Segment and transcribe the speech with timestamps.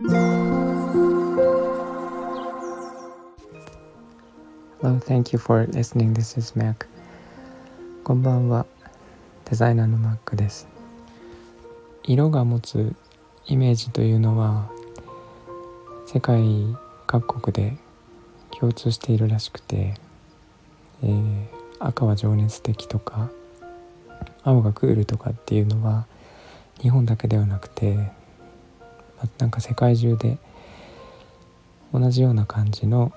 [0.00, 0.14] Hello,
[5.00, 6.14] thank you for listening.
[6.14, 6.86] This is Mac.
[8.04, 8.64] こんばんは。
[9.50, 10.68] デザイナーの Mac です。
[12.04, 12.94] 色が持つ
[13.46, 14.70] イメージというのは
[16.06, 16.44] 世界
[17.08, 17.76] 各国で
[18.56, 19.94] 共通しているらしくて、
[21.02, 21.46] えー、
[21.80, 23.30] 赤は情熱的とか
[24.44, 26.06] 青がクールとかっていうのは
[26.80, 28.12] 日本だけではなくて、
[29.38, 30.38] なんか世界中で
[31.92, 33.12] 同じような感じの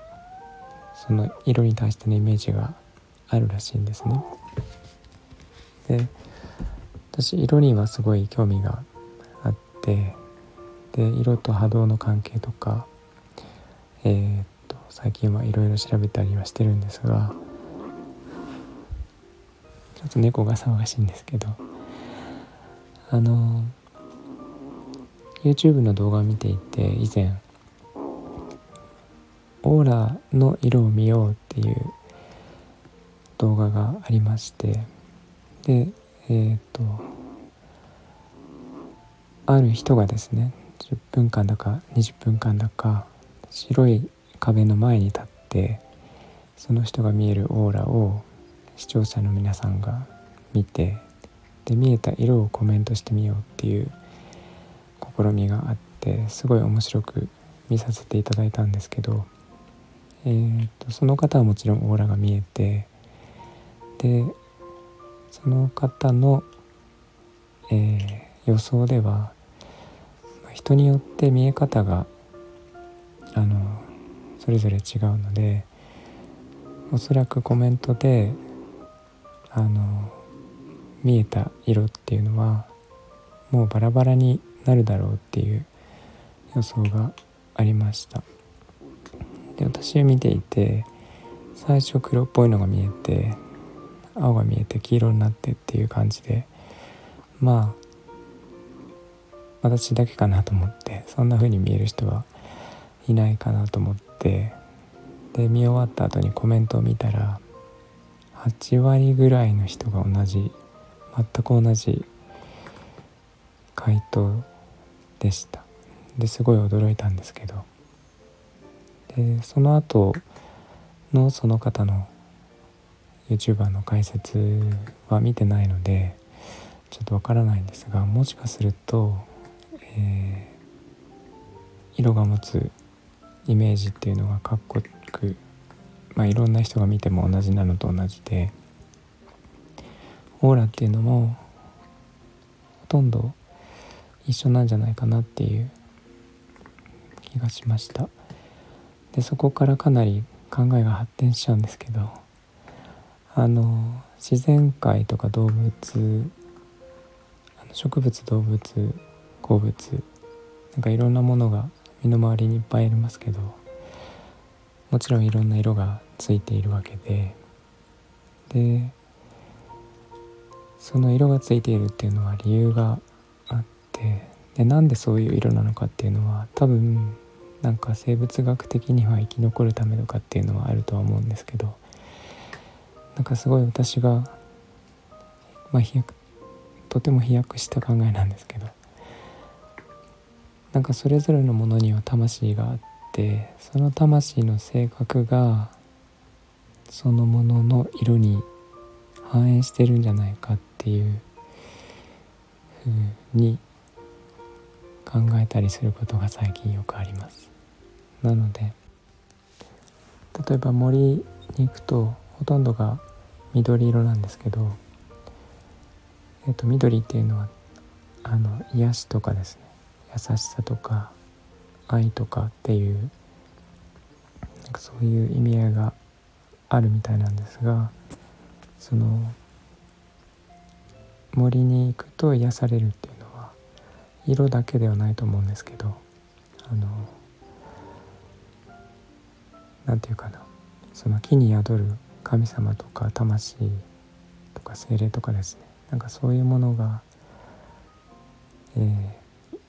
[0.94, 2.74] その色に対してのイメージが
[3.28, 4.22] あるらしいんですね。
[5.88, 6.06] で
[7.12, 8.82] 私色にはすごい興味が
[9.42, 10.14] あって
[10.92, 12.86] で色と波動の関係とか
[14.04, 17.32] えー、っと最近はいろいろ調べたりはしてるんですが
[19.96, 21.48] ちょっと猫が騒がしいんですけど
[23.10, 23.64] あの
[25.44, 27.34] YouTube の動画を見ていて以前
[29.64, 31.76] オーラの色を見ようっていう
[33.38, 34.80] 動画がありまして
[35.64, 35.88] で
[36.28, 36.82] えっ、と
[39.46, 43.06] ある人がですね10分間だか20分間だか
[43.50, 45.80] 白い壁の前に立って
[46.56, 48.22] その人が見えるオーラを
[48.76, 50.06] 視聴者の皆さんが
[50.52, 50.98] 見て
[51.64, 53.90] で見えた色をコメントしてみようっていう
[55.16, 57.28] 試みがあってすごい面白く
[57.68, 59.24] 見させていただいたんですけど、
[60.24, 62.86] えーと、その方はもちろんオーラが見えて
[63.98, 64.24] で
[65.30, 66.42] その方の、
[67.70, 69.32] えー、予想では
[70.52, 72.06] 人によって見え方が
[73.34, 73.80] あの
[74.38, 75.64] それぞれ違うので
[76.92, 78.32] おそらくコメントで
[79.50, 80.12] あの
[81.02, 82.66] 見えた色っていうのは
[83.50, 85.64] もうバラバラになるだろうっていう
[86.56, 87.12] 予想が
[87.54, 88.22] ありました。
[89.56, 90.84] で私は見ていて
[91.54, 93.34] 最初黒っぽいのが見えて
[94.14, 96.46] 青が見えて黄色になってっていう感じで
[97.40, 97.82] まあ
[99.62, 102.24] 私だけかなと思ってそんな風に見える人は
[103.08, 104.52] いないかなと思って
[105.34, 107.40] で見終わった後にコメントを見たら
[108.36, 110.50] 8割ぐらいの人が同じ
[111.16, 112.04] 全く同じ
[113.74, 114.44] 回答
[115.22, 115.62] でした。
[116.18, 117.64] ですごい驚いたんですけど。
[119.16, 120.14] でその後
[121.12, 122.08] のその方の
[123.30, 124.60] YouTuber の解説
[125.08, 126.16] は見てないので
[126.90, 129.16] ちょっとわからないんですがもしかすると、
[129.96, 132.70] えー、色が持つ
[133.46, 135.36] イメージっていうのがかっこよく、
[136.14, 138.50] まあ、いろんな人が見ても同じなのと同じで
[140.40, 141.36] オーラっていうのも
[142.80, 143.32] ほとんど
[144.26, 145.70] 一緒なんじゃないかなっていう
[147.20, 148.08] 気がしました。
[149.12, 152.10] でそこからかなり考えが発展しちゃうんですけど
[153.34, 156.30] あの自然界とか動物
[157.60, 158.94] あの植物動物
[159.42, 160.02] 鉱物
[160.74, 161.68] なんかいろんなものが
[162.02, 163.40] 身の回りにいっぱいありますけど
[164.90, 167.34] もちろんいろんな色がついているわけで
[168.48, 168.90] で
[170.78, 172.98] その色がついているっていうのは理由が
[173.98, 174.22] って
[174.54, 177.16] でなんでそういう色なのかっていうのは多分
[177.62, 181.74] なんか生物学的には生き残るためとかっていうのはあるとは思うんですけど
[183.14, 184.10] なんかすごい私が、
[185.70, 186.14] まあ、飛躍
[186.88, 188.66] とても飛躍した考えなんですけど
[190.72, 192.78] なんかそれぞれのものには魂があっ
[193.12, 195.70] てその魂の性格が
[196.90, 198.42] そのものの色に
[199.28, 201.20] 反映してるんじゃないかっていう
[202.84, 202.90] ふう
[203.34, 203.58] に
[205.12, 207.50] 考えたりすることが最近よくあります。
[208.22, 208.72] なので
[210.48, 211.24] 例えば森に
[211.58, 212.98] 行くとほとんどが
[213.52, 214.72] 緑色なんですけど、
[216.48, 217.48] えっと、緑っていうのは
[218.22, 219.62] あの癒しとかですね
[220.14, 221.10] 優しさとか
[221.88, 223.10] 愛とかっていう
[224.62, 225.92] なんかそういう意味合いが
[226.70, 227.90] あるみたいなんですが
[228.78, 229.30] その
[231.34, 233.11] 森に行くと癒されるっていう
[234.26, 235.96] 色だけではないと思うんですけど
[236.70, 236.86] あの
[239.86, 240.40] 何て言うかな。
[240.94, 241.86] その木に宿る
[242.22, 243.56] 神様とか魂
[244.54, 245.62] とか精霊とかですね。
[245.90, 247.02] なんかそういうものが、
[248.76, 249.16] え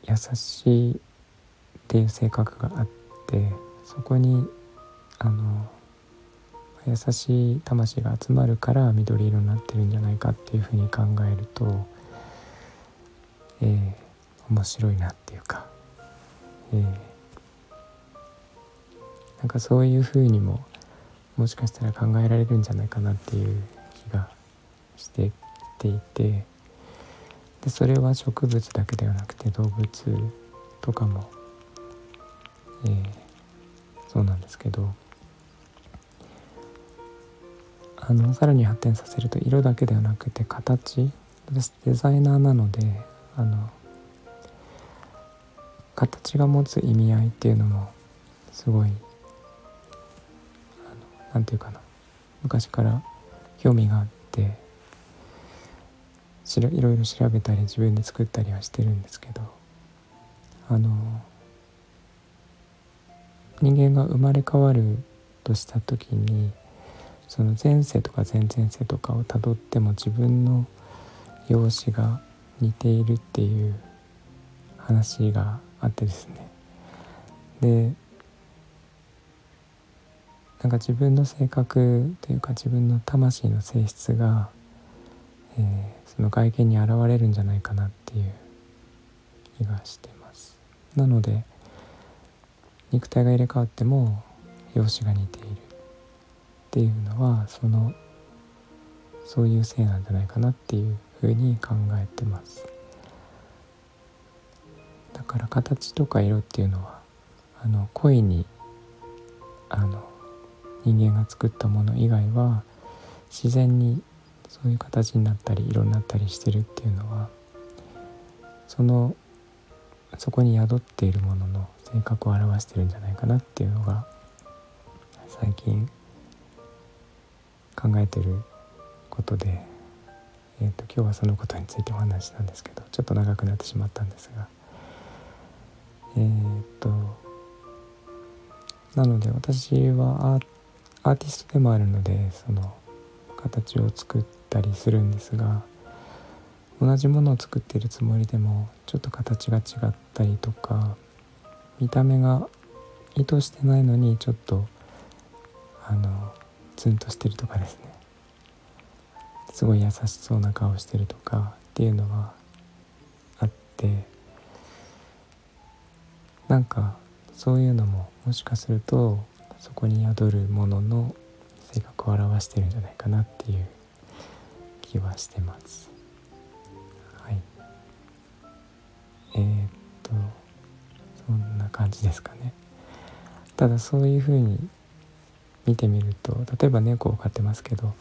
[0.06, 0.98] ー、優しいっ
[1.88, 2.88] ていう性格があっ
[3.28, 3.52] て
[3.84, 4.48] そこに
[5.20, 5.68] あの
[6.88, 11.86] 優しい魂が集まるから緑色になってるんじゃないかっていうふうに考えると、
[13.62, 14.03] えー、
[14.50, 15.66] 面白いなっていうか、
[16.74, 16.84] えー、
[19.40, 20.64] なんかそういうふうにも
[21.38, 23.62] もしかしたら考えられるんじゃないかなっていう
[24.10, 24.30] 気が
[24.98, 25.32] して
[25.80, 26.46] ていて。
[27.64, 29.88] でそれは植物だけではなくて動物
[30.82, 31.30] とかも、
[32.86, 33.06] えー、
[34.10, 34.94] そうなんですけど。
[38.06, 41.10] あのさらに発展させると色だけではなくて形。
[41.48, 43.00] 私デザイナーなので
[43.38, 43.70] あの
[45.96, 47.92] 形が持つ意味合いっていうのも
[48.52, 48.90] すごい
[51.34, 51.80] 何て言うかな。
[52.44, 53.02] 昔から
[53.60, 54.52] 興味があって
[56.44, 59.42] しろいろいろ調べたり自分で作ったりはしてるんですけど
[60.70, 60.90] あの
[63.62, 64.98] 人間が生まれ変わる
[65.44, 66.52] とした時に
[67.30, 70.66] その前世とか前々世とかをたどっても自分の
[71.48, 72.22] 容姿が
[72.60, 73.74] 似ているっていう
[74.78, 76.48] 話があってですね。
[77.62, 77.94] で
[80.62, 84.50] なんか自分の性格というか自分の魂の性質が、
[85.58, 88.32] えー、その外見に現れるんじゃないかなっていう
[89.58, 90.58] 気がしてます。
[90.96, 91.44] なので
[92.92, 94.24] 肉体が入れ替わっても
[94.74, 95.50] 容姿が似ているっ
[96.72, 97.94] ていうのはその
[99.26, 102.73] そういうせいなんじゃないかなっていうふうに考えてます。
[105.14, 107.00] だから形とか色っていうのは
[107.64, 108.46] あの恋に
[109.70, 110.04] あの
[110.84, 112.64] 人間が作ったもの以外は
[113.30, 114.02] 自然に
[114.50, 117.30] そういう形になったり色になったりしてるっていうのは
[118.68, 119.16] その
[120.18, 124.06] そこに宿っているものの性格を表してるんじゃないかなっていうのが
[125.28, 125.90] 最近
[127.76, 128.44] 考えてる
[129.10, 129.62] ことで、
[130.62, 134.48] えーと、今日はそのことについてお話したんですけどちょっと長くなってしまったんですが
[136.16, 136.90] えっ、と
[138.96, 140.46] なので私はアー
[141.06, 142.74] アーティストでもあるのでその
[143.36, 145.64] 形を作ったりするんですが
[146.82, 150.96] 同じものを作っているつもりでもちょっと形が違ったりとか
[151.80, 152.48] 見た目が
[153.16, 154.66] 意図してないのにちょっと
[155.86, 156.34] あの
[156.78, 157.94] ツンとしてるとかですね。
[159.54, 162.34] すごい優しそうな顔してるとかっていうのは
[163.40, 164.06] あって
[166.48, 166.98] なんか
[167.36, 169.20] そういうのももしかすると
[169.60, 171.16] そこに宿るものの
[171.72, 173.66] 性格を表してるんじゃないかなっていう
[174.82, 175.90] 気はしてます。
[177.22, 177.38] はい。
[179.36, 179.70] えー、っ
[180.04, 180.12] と
[181.26, 182.54] そんな感じですかね。
[183.56, 184.60] ただそういうふうに
[185.66, 187.94] 見てみると例えば猫を飼ってますけど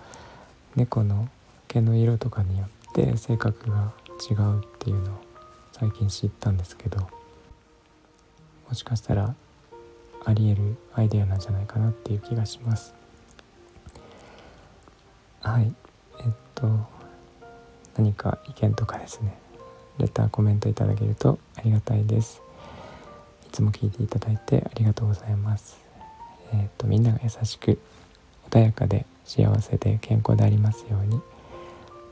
[0.74, 1.28] 猫の
[1.68, 3.92] 毛の色とかによって性格が
[4.30, 5.20] 違うっていうのを
[5.72, 7.08] 最近知ったんですけど
[8.72, 9.34] もしかしたら
[10.24, 12.94] あり得るアイデアなんじゃないかなっていう気がします。
[15.42, 15.74] はい。
[16.20, 16.66] えっと
[17.98, 19.36] 何か意見とかですね。
[19.98, 22.40] レターコメントいただけるとありがたいです。
[23.46, 25.78] いつも聞いていただいてありがとうございます。
[26.54, 27.78] えっとみんなが優しく
[28.48, 31.20] 穏やかで幸せで健康でありますように。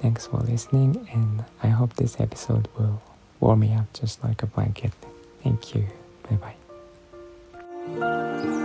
[0.03, 3.01] Thanks for listening and I hope this episode will
[3.41, 4.93] warm me up just like a blanket.
[5.43, 6.00] Thank you.
[6.37, 6.55] バイ
[7.99, 8.07] バ
[8.57, 8.60] イ